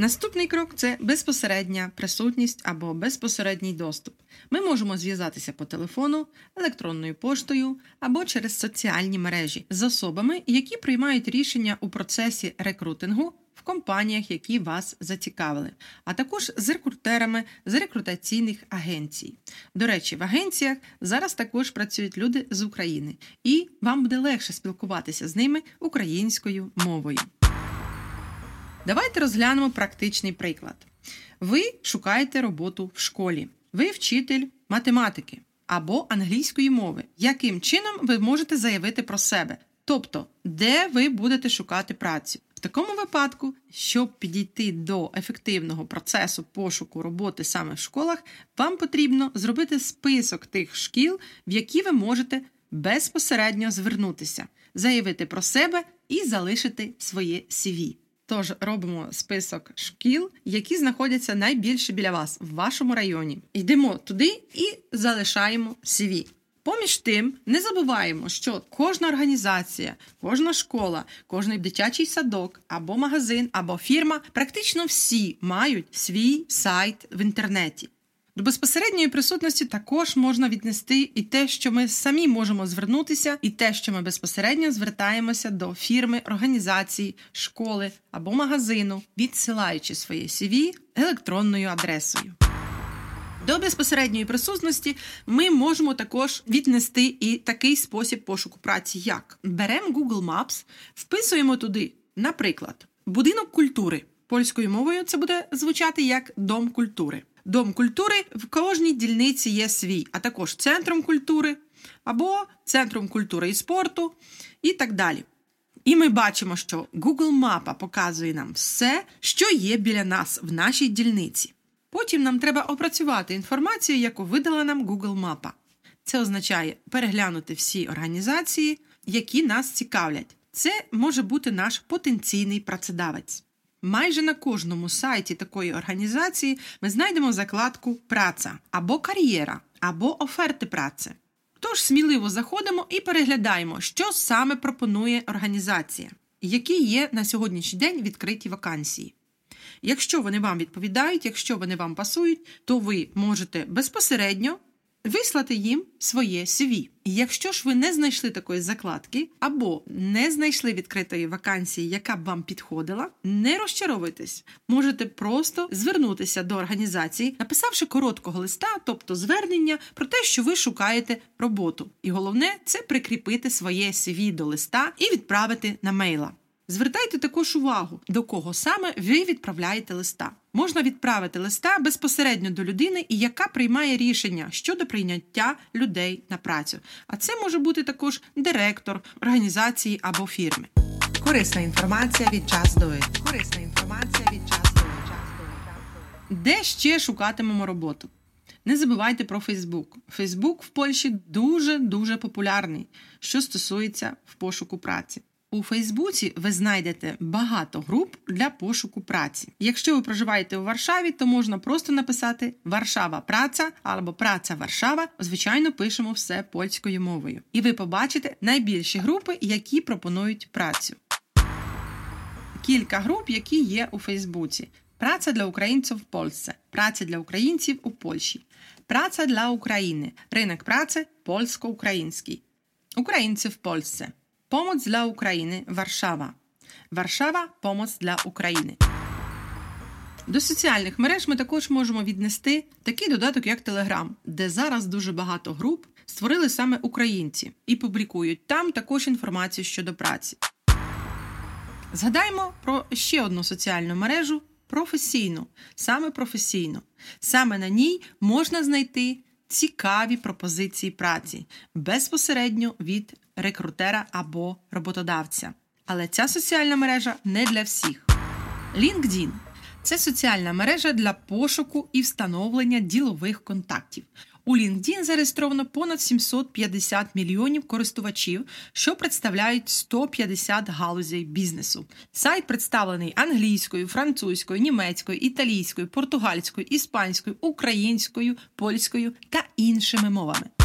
Наступний 0.00 0.46
крок 0.46 0.70
це 0.74 0.96
безпосередня 1.00 1.90
присутність 1.94 2.60
або 2.64 2.94
безпосередній 2.94 3.72
доступ. 3.72 4.14
Ми 4.50 4.60
можемо 4.60 4.96
зв'язатися 4.96 5.52
по 5.52 5.64
телефону, 5.64 6.26
електронною 6.56 7.14
поштою 7.14 7.78
або 8.00 8.24
через 8.24 8.58
соціальні 8.58 9.18
мережі 9.18 9.66
з 9.70 9.82
особами, 9.82 10.42
які 10.46 10.76
приймають 10.76 11.28
рішення 11.28 11.76
у 11.80 11.88
процесі 11.88 12.54
рекрутингу 12.58 13.32
в 13.54 13.62
компаніях, 13.62 14.30
які 14.30 14.58
вас 14.58 14.96
зацікавили, 15.00 15.70
а 16.04 16.14
також 16.14 16.52
з 16.56 16.68
рекрутерами 16.68 17.44
з 17.66 17.74
рекрутаційних 17.74 18.58
агенцій. 18.68 19.34
До 19.74 19.86
речі, 19.86 20.16
в 20.16 20.22
агенціях 20.22 20.78
зараз 21.00 21.34
також 21.34 21.70
працюють 21.70 22.18
люди 22.18 22.46
з 22.50 22.62
України, 22.62 23.16
і 23.44 23.68
вам 23.82 24.02
буде 24.02 24.18
легше 24.18 24.52
спілкуватися 24.52 25.28
з 25.28 25.36
ними 25.36 25.62
українською 25.80 26.72
мовою. 26.76 27.18
Давайте 28.86 29.20
розглянемо 29.20 29.70
практичний 29.70 30.32
приклад. 30.32 30.74
Ви 31.40 31.62
шукаєте 31.82 32.40
роботу 32.40 32.90
в 32.94 33.00
школі, 33.00 33.48
ви 33.72 33.90
вчитель 33.90 34.46
математики 34.68 35.38
або 35.66 36.06
англійської 36.08 36.70
мови. 36.70 37.04
Яким 37.18 37.60
чином 37.60 37.96
ви 38.02 38.18
можете 38.18 38.56
заявити 38.56 39.02
про 39.02 39.18
себе? 39.18 39.56
Тобто, 39.84 40.26
де 40.44 40.86
ви 40.86 41.08
будете 41.08 41.48
шукати 41.48 41.94
працю? 41.94 42.38
В 42.54 42.60
такому 42.60 42.94
випадку, 42.96 43.54
щоб 43.70 44.18
підійти 44.18 44.72
до 44.72 45.10
ефективного 45.16 45.86
процесу 45.86 46.42
пошуку 46.52 47.02
роботи 47.02 47.44
саме 47.44 47.74
в 47.74 47.78
школах, 47.78 48.18
вам 48.58 48.76
потрібно 48.76 49.30
зробити 49.34 49.80
список 49.80 50.46
тих 50.46 50.76
шкіл, 50.76 51.20
в 51.46 51.52
які 51.52 51.82
ви 51.82 51.92
можете 51.92 52.40
безпосередньо 52.70 53.70
звернутися, 53.70 54.46
заявити 54.74 55.26
про 55.26 55.42
себе 55.42 55.84
і 56.08 56.24
залишити 56.24 56.90
своє 56.98 57.42
CV. 57.48 57.96
Тож 58.30 58.52
робимо 58.60 59.08
список 59.10 59.70
шкіл, 59.74 60.30
які 60.44 60.76
знаходяться 60.76 61.34
найбільше 61.34 61.92
біля 61.92 62.10
вас 62.10 62.38
в 62.40 62.54
вашому 62.54 62.94
районі. 62.94 63.38
Йдемо 63.52 63.94
туди 63.94 64.42
і 64.54 64.78
залишаємо 64.92 65.76
CV. 65.84 66.26
Поміж 66.62 66.98
тим, 66.98 67.34
не 67.46 67.60
забуваємо, 67.60 68.28
що 68.28 68.62
кожна 68.70 69.08
організація, 69.08 69.96
кожна 70.20 70.52
школа, 70.52 71.04
кожний 71.26 71.58
дитячий 71.58 72.06
садок 72.06 72.60
або 72.68 72.96
магазин, 72.96 73.48
або 73.52 73.78
фірма 73.78 74.20
практично 74.32 74.84
всі 74.84 75.38
мають 75.40 75.86
свій 75.90 76.44
сайт 76.48 77.08
в 77.12 77.20
інтернеті. 77.20 77.88
До 78.36 78.42
безпосередньої 78.44 79.08
присутності 79.08 79.64
також 79.64 80.16
можна 80.16 80.48
віднести 80.48 81.10
і 81.14 81.22
те, 81.22 81.48
що 81.48 81.72
ми 81.72 81.88
самі 81.88 82.28
можемо 82.28 82.66
звернутися, 82.66 83.38
і 83.42 83.50
те, 83.50 83.74
що 83.74 83.92
ми 83.92 84.02
безпосередньо 84.02 84.72
звертаємося 84.72 85.50
до 85.50 85.74
фірми, 85.74 86.22
організації, 86.26 87.16
школи 87.32 87.92
або 88.10 88.32
магазину, 88.32 89.02
відсилаючи 89.18 89.94
своє 89.94 90.22
CV 90.22 90.72
електронною 90.96 91.68
адресою. 91.68 92.34
До 93.46 93.58
безпосередньої 93.58 94.24
присутності 94.24 94.96
ми 95.26 95.50
можемо 95.50 95.94
також 95.94 96.42
віднести 96.48 97.16
і 97.20 97.36
такий 97.36 97.76
спосіб 97.76 98.24
пошуку 98.24 98.58
праці, 98.62 98.98
як 98.98 99.38
беремо 99.44 99.88
Google 99.88 100.24
Maps, 100.24 100.64
вписуємо 100.94 101.56
туди, 101.56 101.92
наприклад, 102.16 102.86
будинок 103.06 103.50
культури. 103.52 104.02
Польською 104.26 104.70
мовою 104.70 105.04
це 105.04 105.16
буде 105.16 105.48
звучати 105.52 106.02
як 106.02 106.32
дом 106.36 106.68
культури. 106.68 107.22
Дом 107.44 107.72
культури 107.72 108.14
в 108.34 108.46
кожній 108.46 108.92
дільниці 108.92 109.50
є 109.50 109.68
свій, 109.68 110.06
а 110.12 110.18
також 110.18 110.56
центром 110.56 111.02
культури 111.02 111.56
або 112.04 112.46
центром 112.64 113.08
культури 113.08 113.50
і 113.50 113.54
спорту 113.54 114.12
і 114.62 114.72
так 114.72 114.92
далі. 114.92 115.24
І 115.84 115.96
ми 115.96 116.08
бачимо, 116.08 116.56
що 116.56 116.86
Google 116.94 117.30
Мапа 117.30 117.74
показує 117.74 118.34
нам 118.34 118.52
все, 118.52 119.04
що 119.20 119.50
є 119.50 119.76
біля 119.76 120.04
нас 120.04 120.40
в 120.42 120.52
нашій 120.52 120.88
дільниці. 120.88 121.54
Потім 121.90 122.22
нам 122.22 122.38
треба 122.38 122.62
опрацювати 122.62 123.34
інформацію, 123.34 123.98
яку 123.98 124.24
видала 124.24 124.64
нам 124.64 124.86
Google 124.86 125.14
Мапа. 125.14 125.52
Це 126.04 126.20
означає 126.20 126.76
переглянути 126.90 127.54
всі 127.54 127.86
організації, 127.86 128.78
які 129.06 129.42
нас 129.42 129.70
цікавлять. 129.70 130.36
Це 130.52 130.84
може 130.92 131.22
бути 131.22 131.50
наш 131.50 131.78
потенційний 131.78 132.60
працедавець. 132.60 133.44
Майже 133.82 134.22
на 134.22 134.34
кожному 134.34 134.88
сайті 134.88 135.34
такої 135.34 135.72
організації 135.72 136.58
ми 136.82 136.90
знайдемо 136.90 137.32
закладку 137.32 137.94
Праця 137.94 138.58
або 138.70 138.98
кар'єра, 138.98 139.60
або 139.80 140.22
оферти 140.22 140.66
праці. 140.66 141.10
Тож 141.60 141.82
сміливо 141.82 142.30
заходимо 142.30 142.86
і 142.88 143.00
переглядаємо, 143.00 143.80
що 143.80 144.12
саме 144.12 144.56
пропонує 144.56 145.22
організація, 145.26 146.10
які 146.40 146.82
є 146.82 147.08
на 147.12 147.24
сьогоднішній 147.24 147.78
день 147.78 148.02
відкриті 148.02 148.48
вакансії. 148.48 149.14
Якщо 149.82 150.22
вони 150.22 150.40
вам 150.40 150.58
відповідають, 150.58 151.24
якщо 151.24 151.56
вони 151.56 151.76
вам 151.76 151.94
пасують, 151.94 152.46
то 152.64 152.78
ви 152.78 153.08
можете 153.14 153.64
безпосередньо 153.64 154.58
вислати 155.04 155.54
їм 155.54 155.84
своє 155.98 156.44
CV. 156.44 156.88
Якщо 157.04 157.52
ж 157.52 157.62
ви 157.66 157.74
не 157.74 157.92
знайшли 157.92 158.30
такої 158.30 158.60
закладки 158.60 159.28
або 159.40 159.82
не 159.86 160.30
знайшли 160.30 160.72
відкритої 160.72 161.26
вакансії, 161.26 161.88
яка 161.88 162.16
б 162.16 162.24
вам 162.24 162.42
підходила, 162.42 163.08
не 163.24 163.58
розчаровуйтесь. 163.58 164.44
Можете 164.68 165.06
просто 165.06 165.68
звернутися 165.72 166.42
до 166.42 166.56
організації, 166.56 167.36
написавши 167.38 167.86
короткого 167.86 168.40
листа, 168.40 168.68
тобто 168.84 169.14
звернення 169.14 169.78
про 169.94 170.06
те, 170.06 170.22
що 170.22 170.42
ви 170.42 170.56
шукаєте 170.56 171.16
роботу. 171.38 171.90
І 172.02 172.10
головне 172.10 172.56
це 172.64 172.82
прикріпити 172.82 173.50
своє 173.50 173.90
CV 173.90 174.34
до 174.34 174.44
листа 174.44 174.92
і 174.98 175.04
відправити 175.04 175.78
на 175.82 175.92
мейла. 175.92 176.32
Звертайте 176.70 177.18
також 177.18 177.56
увагу, 177.56 178.00
до 178.08 178.22
кого 178.22 178.54
саме 178.54 178.94
ви 178.98 179.24
відправляєте 179.24 179.94
листа. 179.94 180.30
Можна 180.52 180.82
відправити 180.82 181.38
листа 181.38 181.78
безпосередньо 181.78 182.50
до 182.50 182.64
людини, 182.64 183.06
яка 183.08 183.48
приймає 183.48 183.96
рішення 183.96 184.48
щодо 184.50 184.86
прийняття 184.86 185.56
людей 185.74 186.22
на 186.28 186.36
працю. 186.36 186.78
А 187.06 187.16
це 187.16 187.40
може 187.42 187.58
бути 187.58 187.82
також 187.82 188.22
директор 188.36 189.00
організації 189.22 189.98
або 190.02 190.26
фірми. 190.26 190.68
Корисна 191.24 191.60
інформація 191.60 192.30
від 192.32 192.44
Do 192.44 192.90
It. 192.90 193.24
Корисна 193.24 193.60
інформація 193.60 194.28
від 194.32 194.42
Do 194.42 194.62
It. 194.62 194.82
Де 196.30 196.62
ще 196.62 196.98
шукатимемо 196.98 197.66
роботу? 197.66 198.08
Не 198.64 198.76
забувайте 198.76 199.24
про 199.24 199.40
Фейсбук. 199.40 199.96
Фейсбук 200.08 200.62
в 200.62 200.68
Польщі 200.68 201.10
дуже-дуже 201.26 202.16
популярний, 202.16 202.86
що 203.20 203.42
стосується 203.42 204.16
в 204.26 204.34
пошуку 204.34 204.78
праці. 204.78 205.22
У 205.52 205.62
Фейсбуці 205.62 206.32
ви 206.36 206.52
знайдете 206.52 207.16
багато 207.20 207.80
груп 207.80 208.16
для 208.28 208.50
пошуку 208.50 209.00
праці. 209.00 209.48
Якщо 209.58 209.96
ви 209.96 210.02
проживаєте 210.02 210.56
у 210.56 210.64
Варшаві, 210.64 211.10
то 211.10 211.26
можна 211.26 211.58
просто 211.58 211.92
написати 211.92 212.54
Варшава 212.64 213.20
праця 213.20 213.72
або 213.82 214.12
Праця 214.12 214.54
Варшава. 214.54 215.08
Звичайно, 215.18 215.72
пишемо 215.72 216.12
все 216.12 216.42
польською 216.42 217.00
мовою. 217.00 217.42
І 217.52 217.60
ви 217.60 217.72
побачите 217.72 218.36
найбільші 218.40 218.98
групи, 218.98 219.38
які 219.40 219.80
пропонують 219.80 220.48
працю. 220.52 220.96
Кілька 222.62 222.98
груп, 222.98 223.30
які 223.30 223.62
є 223.62 223.88
у 223.90 223.98
Фейсбуці. 223.98 224.68
Праця 224.98 225.32
для 225.32 225.44
українців 225.44 225.96
в 225.96 226.16
Польsce, 226.16 226.54
праця 226.70 227.04
для 227.04 227.18
українців 227.18 227.78
у 227.82 227.90
Польщі, 227.90 228.46
праця 228.86 229.26
для 229.26 229.50
України, 229.50 230.12
ринок 230.30 230.64
праці 230.64 231.06
польсько-український, 231.22 232.42
українці 232.96 233.48
в 233.48 233.58
Польsce, 233.62 234.08
помоc 234.50 234.84
для 234.84 235.04
України 235.04 235.64
Варшава, 235.66 236.34
Варшава 236.90 237.48
помоc 237.62 237.98
для 238.00 238.16
України. 238.24 238.76
До 240.26 240.40
соціальних 240.40 240.98
мереж 240.98 241.28
ми 241.28 241.36
також 241.36 241.70
можемо 241.70 242.02
віднести 242.02 242.64
такий 242.82 243.08
додаток, 243.08 243.46
як 243.46 243.62
Telegram, 243.62 244.08
де 244.24 244.50
зараз 244.50 244.86
дуже 244.86 245.12
багато 245.12 245.52
груп 245.52 245.86
створили 246.06 246.48
саме 246.48 246.78
українці 246.82 247.52
і 247.66 247.76
публікують 247.76 248.46
там 248.46 248.72
також 248.72 249.08
інформацію 249.08 249.64
щодо 249.64 249.94
праці. 249.94 250.36
Згадаємо 251.92 252.52
про 252.64 252.84
ще 252.92 253.22
одну 253.22 253.44
соціальну 253.44 253.94
мережу 253.94 254.42
професійну, 254.66 255.46
саме 255.74 256.10
професійну. 256.10 256.80
Саме 257.20 257.58
на 257.58 257.68
ній 257.68 258.02
можна 258.20 258.64
знайти 258.64 259.18
цікаві 259.48 260.16
пропозиції 260.16 260.90
праці 260.90 261.46
безпосередньо 261.74 262.74
від 262.80 263.14
рекрутера 263.42 264.06
або 264.12 264.56
роботодавця. 264.70 265.54
Але 265.86 266.08
ця 266.08 266.28
соціальна 266.28 266.76
мережа 266.76 267.14
не 267.24 267.44
для 267.44 267.62
всіх. 267.62 268.06
LinkedIn– 268.78 269.30
це 269.82 269.98
соціальна 269.98 270.52
мережа 270.52 270.92
для 270.92 271.12
пошуку 271.12 271.88
і 271.92 272.00
встановлення 272.00 272.80
ділових 272.80 273.44
контактів. 273.44 274.04
У 274.44 274.56
LinkedIn 274.56 275.04
зареєстровано 275.04 275.66
понад 275.66 276.00
750 276.00 277.06
мільйонів 277.14 277.66
користувачів, 277.66 278.44
що 278.72 278.96
представляють 278.96 279.68
150 279.68 280.68
галузей 280.68 281.24
бізнесу. 281.24 281.86
Сайт 282.12 282.46
представлений 282.46 283.12
англійською, 283.16 283.88
французькою, 283.88 284.60
німецькою, 284.60 285.18
італійською, 285.18 285.88
португальською, 285.88 286.66
іспанською, 286.70 287.36
українською, 287.40 288.36
польською 288.56 289.12
та 289.30 289.44
іншими 289.56 290.10
мовами. 290.10 290.59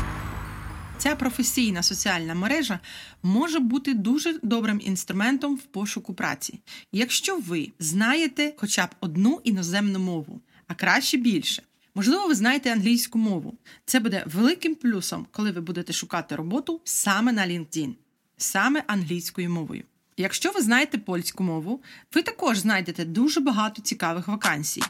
Ця 0.98 1.16
професійна 1.16 1.84
соціальна 1.84 2.36
мережа 2.36 2.80
може 3.24 3.60
бути 3.60 3.94
дуже 3.94 4.40
добрим 4.44 4.82
інструментом 4.84 5.56
в 5.56 5.62
пошуку 5.62 6.14
праці, 6.14 6.60
якщо 6.92 7.38
ви 7.38 7.72
знаєте 7.80 8.54
хоча 8.58 8.86
б 8.86 8.90
одну 9.00 9.42
іноземну 9.44 10.00
мову, 10.00 10.42
а 10.68 10.74
краще 10.74 11.18
більше. 11.18 11.64
Можливо, 11.96 12.28
ви 12.28 12.36
знаєте 12.36 12.74
англійську 12.74 13.18
мову. 13.18 13.58
Це 13.86 14.00
буде 14.00 14.24
великим 14.26 14.76
плюсом, 14.76 15.28
коли 15.32 15.52
ви 15.52 15.62
будете 15.62 15.94
шукати 15.94 16.36
роботу 16.36 16.82
саме 16.84 17.32
на 17.32 17.48
LinkedIn, 17.48 17.94
саме 18.38 18.84
англійською 18.88 19.50
мовою. 19.50 19.84
Якщо 20.18 20.52
ви 20.52 20.62
знаєте 20.62 20.98
польську 20.98 21.44
мову, 21.44 21.82
ви 22.14 22.22
також 22.22 22.58
знайдете 22.58 23.06
дуже 23.06 23.40
багато 23.40 23.82
цікавих 23.82 24.28
вакансій. 24.28 24.84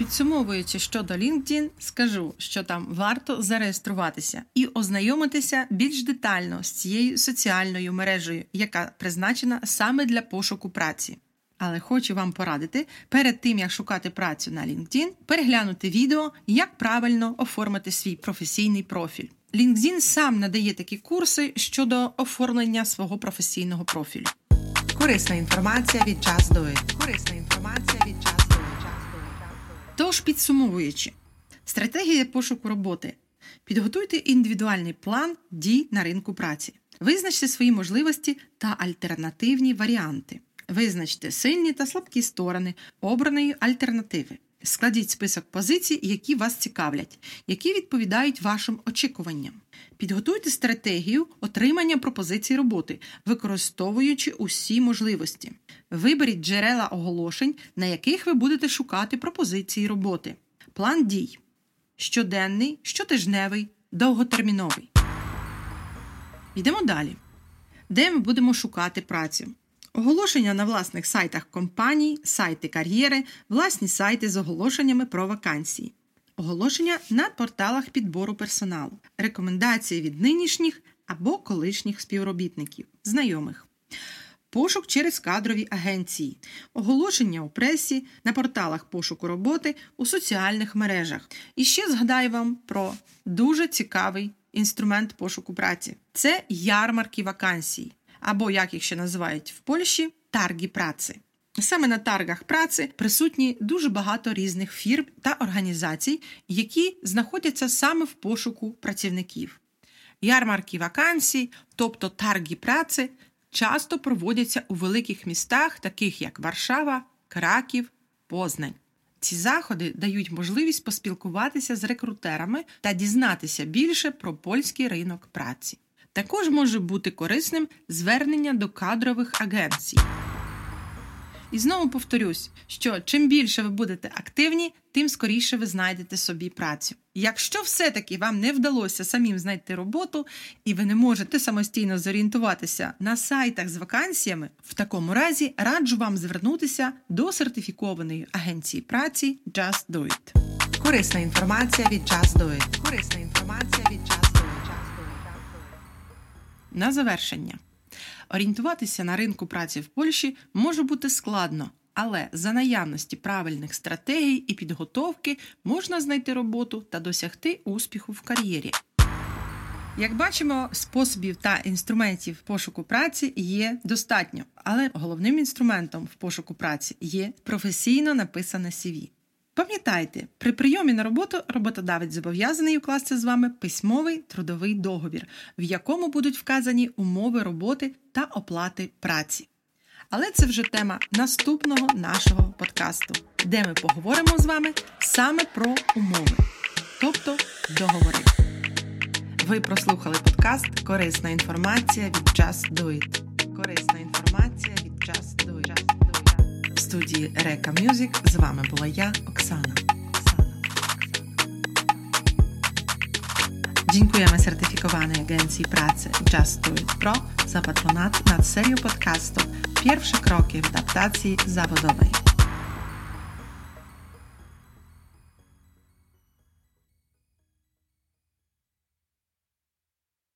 Підсумовуючи 0.00 0.78
щодо 0.78 1.14
LinkedIn, 1.14 1.68
скажу, 1.78 2.34
що 2.38 2.62
там 2.62 2.86
варто 2.90 3.42
зареєструватися 3.42 4.42
і 4.54 4.66
ознайомитися 4.66 5.66
більш 5.70 6.02
детально 6.02 6.62
з 6.62 6.70
цією 6.70 7.18
соціальною 7.18 7.92
мережею, 7.92 8.44
яка 8.52 8.92
призначена 8.98 9.60
саме 9.64 10.06
для 10.06 10.22
пошуку 10.22 10.70
праці. 10.70 11.18
Але 11.58 11.80
хочу 11.80 12.14
вам 12.14 12.32
порадити 12.32 12.86
перед 13.08 13.40
тим, 13.40 13.58
як 13.58 13.70
шукати 13.70 14.10
працю 14.10 14.50
на 14.50 14.62
LinkedIn, 14.62 15.08
переглянути 15.26 15.90
відео, 15.90 16.32
як 16.46 16.78
правильно 16.78 17.34
оформити 17.38 17.90
свій 17.90 18.16
професійний 18.16 18.82
профіль. 18.82 19.28
LinkedIn 19.54 20.00
сам 20.00 20.38
надає 20.38 20.74
такі 20.74 20.96
курси 20.96 21.52
щодо 21.56 22.12
оформлення 22.16 22.84
свого 22.84 23.18
професійного 23.18 23.84
профілю. 23.84 24.26
Корисна 24.98 25.34
інформація 25.34 26.04
від 26.06 26.18
Do 26.18 26.64
It. 26.64 26.98
Корисна 26.98 27.36
інформація 27.36 28.02
від 28.06 28.16
Just 28.16 28.39
Тож, 30.00 30.20
підсумовуючи, 30.20 31.12
стратегія 31.64 32.24
пошуку 32.24 32.68
роботи. 32.68 33.14
Підготуйте 33.64 34.16
індивідуальний 34.16 34.92
план 34.92 35.36
дій 35.50 35.88
на 35.90 36.04
ринку 36.04 36.34
праці. 36.34 36.74
Визначте 37.00 37.48
свої 37.48 37.72
можливості 37.72 38.38
та 38.58 38.76
альтернативні 38.78 39.74
варіанти. 39.74 40.40
Визначте 40.68 41.30
сильні 41.30 41.72
та 41.72 41.86
слабкі 41.86 42.22
сторони 42.22 42.74
обраної 43.00 43.56
альтернативи. 43.60 44.38
Складіть 44.62 45.10
список 45.10 45.44
позицій, 45.50 46.00
які 46.02 46.34
вас 46.34 46.54
цікавлять, 46.54 47.18
які 47.46 47.74
відповідають 47.74 48.42
вашим 48.42 48.80
очікуванням. 48.86 49.52
Підготуйте 49.96 50.50
стратегію 50.50 51.26
отримання 51.40 51.98
пропозицій 51.98 52.56
роботи, 52.56 53.00
використовуючи 53.26 54.30
усі 54.30 54.80
можливості. 54.80 55.52
Виберіть 55.90 56.40
джерела 56.40 56.86
оголошень, 56.86 57.54
на 57.76 57.86
яких 57.86 58.26
ви 58.26 58.34
будете 58.34 58.68
шукати 58.68 59.16
пропозиції 59.16 59.86
роботи. 59.86 60.34
План 60.72 61.06
дій: 61.06 61.38
щоденний, 61.96 62.78
щотижневий, 62.82 63.68
довготерміновий. 63.92 64.90
Йдемо 66.54 66.82
далі. 66.82 67.16
Де 67.88 68.10
ми 68.10 68.18
будемо 68.18 68.54
шукати 68.54 69.00
працю? 69.00 69.54
Оголошення 69.92 70.54
на 70.54 70.64
власних 70.64 71.06
сайтах 71.06 71.46
компаній, 71.50 72.18
сайти 72.24 72.68
кар'єри, 72.68 73.24
власні 73.48 73.88
сайти 73.88 74.28
з 74.28 74.36
оголошеннями 74.36 75.06
про 75.06 75.26
вакансії, 75.26 75.92
оголошення 76.36 76.98
на 77.10 77.28
порталах 77.28 77.90
підбору 77.90 78.34
персоналу, 78.34 78.92
рекомендації 79.18 80.00
від 80.00 80.20
нинішніх 80.20 80.82
або 81.06 81.38
колишніх 81.38 82.00
співробітників, 82.00 82.86
знайомих. 83.04 83.66
Пошук 84.50 84.86
через 84.86 85.18
кадрові 85.18 85.68
агенції, 85.70 86.36
оголошення 86.74 87.40
у 87.40 87.48
пресі, 87.48 88.06
на 88.24 88.32
порталах 88.32 88.84
пошуку 88.84 89.26
роботи, 89.26 89.76
у 89.96 90.06
соціальних 90.06 90.74
мережах. 90.74 91.28
І 91.56 91.64
ще 91.64 91.90
згадаю 91.90 92.30
вам 92.30 92.56
про 92.66 92.94
дуже 93.26 93.68
цікавий 93.68 94.30
інструмент 94.52 95.12
пошуку 95.12 95.54
праці. 95.54 95.96
Це 96.12 96.44
ярмарки 96.48 97.22
вакансій 97.22 97.92
або, 98.20 98.50
як 98.50 98.74
їх 98.74 98.82
ще 98.82 98.96
називають 98.96 99.52
в 99.52 99.60
Польщі, 99.60 100.14
тарги 100.30 100.68
праці. 100.68 101.20
Саме 101.58 101.88
на 101.88 101.98
таргах 101.98 102.44
праці 102.44 102.90
присутні 102.96 103.56
дуже 103.60 103.88
багато 103.88 104.34
різних 104.34 104.72
фірм 104.72 105.06
та 105.22 105.32
організацій, 105.32 106.22
які 106.48 106.96
знаходяться 107.02 107.68
саме 107.68 108.04
в 108.04 108.12
пошуку 108.12 108.72
працівників. 108.72 109.60
Ярмарки 110.20 110.78
вакансій, 110.78 111.52
тобто 111.76 112.08
тарги 112.08 112.56
праці, 112.56 113.10
часто 113.50 113.98
проводяться 113.98 114.62
у 114.68 114.74
великих 114.74 115.26
містах, 115.26 115.80
таких 115.80 116.22
як 116.22 116.38
Варшава, 116.38 117.04
Краків, 117.28 117.90
Познань. 118.26 118.74
Ці 119.20 119.36
заходи 119.36 119.92
дають 119.94 120.30
можливість 120.30 120.84
поспілкуватися 120.84 121.76
з 121.76 121.84
рекрутерами 121.84 122.64
та 122.80 122.92
дізнатися 122.92 123.64
більше 123.64 124.10
про 124.10 124.34
польський 124.34 124.88
ринок 124.88 125.26
праці. 125.26 125.78
Також 126.12 126.48
може 126.48 126.80
бути 126.80 127.10
корисним 127.10 127.68
звернення 127.88 128.52
до 128.52 128.68
кадрових 128.68 129.40
агенцій. 129.40 129.98
І 131.52 131.58
знову 131.58 131.88
повторюсь, 131.88 132.50
що 132.66 133.00
чим 133.00 133.28
більше 133.28 133.62
ви 133.62 133.68
будете 133.68 134.10
активні, 134.14 134.74
тим 134.92 135.08
скоріше 135.08 135.56
ви 135.56 135.66
знайдете 135.66 136.16
собі 136.16 136.48
працю. 136.48 136.94
Якщо 137.14 137.62
все-таки 137.62 138.16
вам 138.16 138.40
не 138.40 138.52
вдалося 138.52 139.04
самим 139.04 139.38
знайти 139.38 139.74
роботу, 139.74 140.26
і 140.64 140.74
ви 140.74 140.84
не 140.84 140.94
можете 140.94 141.40
самостійно 141.40 141.98
зорієнтуватися 141.98 142.94
на 143.00 143.16
сайтах 143.16 143.68
з 143.68 143.76
вакансіями, 143.76 144.50
в 144.62 144.74
такому 144.74 145.14
разі 145.14 145.54
раджу 145.56 145.96
вам 145.96 146.16
звернутися 146.16 146.92
до 147.08 147.32
сертифікованої 147.32 148.26
агенції 148.32 148.80
праці 148.80 149.38
Just 149.46 149.86
Do 149.88 150.06
It. 150.06 150.34
Корисна 150.82 151.20
інформація 151.20 151.88
від 151.88 152.02
Just 152.02 152.32
Do 152.32 152.48
It. 152.48 152.82
Корисна 152.84 153.20
інформація 153.20 153.86
від 153.90 154.00
Just 154.00 154.08
Do 154.08 154.16
It. 154.16 154.19
На 156.72 156.92
завершення. 156.92 157.58
Орієнтуватися 158.28 159.04
на 159.04 159.16
ринку 159.16 159.46
праці 159.46 159.80
в 159.80 159.86
Польщі 159.86 160.36
може 160.54 160.82
бути 160.82 161.10
складно, 161.10 161.70
але 161.94 162.28
за 162.32 162.52
наявності 162.52 163.16
правильних 163.16 163.74
стратегій 163.74 164.34
і 164.34 164.54
підготовки 164.54 165.38
можна 165.64 166.00
знайти 166.00 166.32
роботу 166.32 166.80
та 166.90 167.00
досягти 167.00 167.60
успіху 167.64 168.12
в 168.12 168.20
кар'єрі. 168.20 168.72
Як 169.98 170.16
бачимо, 170.16 170.68
способів 170.72 171.36
та 171.36 171.56
інструментів 171.56 172.42
пошуку 172.42 172.82
праці 172.82 173.32
є 173.36 173.78
достатньо, 173.84 174.44
але 174.54 174.90
головним 174.94 175.38
інструментом 175.38 176.04
в 176.04 176.14
пошуку 176.14 176.54
праці 176.54 176.96
є 177.00 177.32
професійно 177.42 178.14
написане 178.14 178.68
CV. 178.68 179.10
Пам'ятайте, 179.60 180.26
при 180.38 180.52
прийомі 180.52 180.92
на 180.92 181.02
роботу 181.02 181.38
роботодавець 181.48 182.12
зобов'язаний 182.12 182.78
укласти 182.78 183.18
з 183.18 183.24
вами 183.24 183.50
письмовий 183.50 184.18
трудовий 184.18 184.74
договір, 184.74 185.26
в 185.58 185.62
якому 185.62 186.08
будуть 186.08 186.38
вказані 186.38 186.88
умови 186.88 187.42
роботи 187.42 187.94
та 188.12 188.24
оплати 188.24 188.90
праці. 189.00 189.48
Але 190.10 190.30
це 190.30 190.46
вже 190.46 190.62
тема 190.62 190.98
наступного 191.12 191.86
нашого 191.94 192.54
подкасту, 192.58 193.14
де 193.46 193.64
ми 193.68 193.74
поговоримо 193.74 194.38
з 194.38 194.46
вами 194.46 194.72
саме 195.00 195.44
про 195.54 195.74
умови, 195.96 196.36
тобто 197.00 197.36
договори. 197.78 198.24
Ви 199.46 199.60
прослухали 199.60 200.16
подкаст 200.24 200.80
Корисна 200.80 201.30
інформація 201.30 202.06
від 202.06 202.14
Do 202.72 202.84
It. 202.84 203.22
Корисна 203.56 203.98
інформація 203.98 204.74
від 204.84 204.92
It. 204.92 205.79
В 205.79 205.79
студії 206.89 207.31
Река 207.35 207.73
Мюзик 207.81 208.21
з 208.25 208.35
вами 208.35 208.63
була 208.69 208.87
я, 208.87 209.13
Оксана. 209.27 209.75
Dziękujemy 213.93 214.39
certyfikowanej 214.39 215.21
agencji 215.21 215.65
pracy 215.65 216.09
Just 216.09 216.59
Do 216.59 216.81
It 216.81 216.95
Pro 216.99 217.13
za 217.47 217.61
patronat 217.61 218.25
nad 218.25 218.47
serią 218.47 218.75
podcastów 218.75 219.47
Pierwsze 219.83 220.17
kroki 220.17 220.61
w 220.61 220.65
adaptacji 220.65 221.37
zawodowej. 221.47 222.18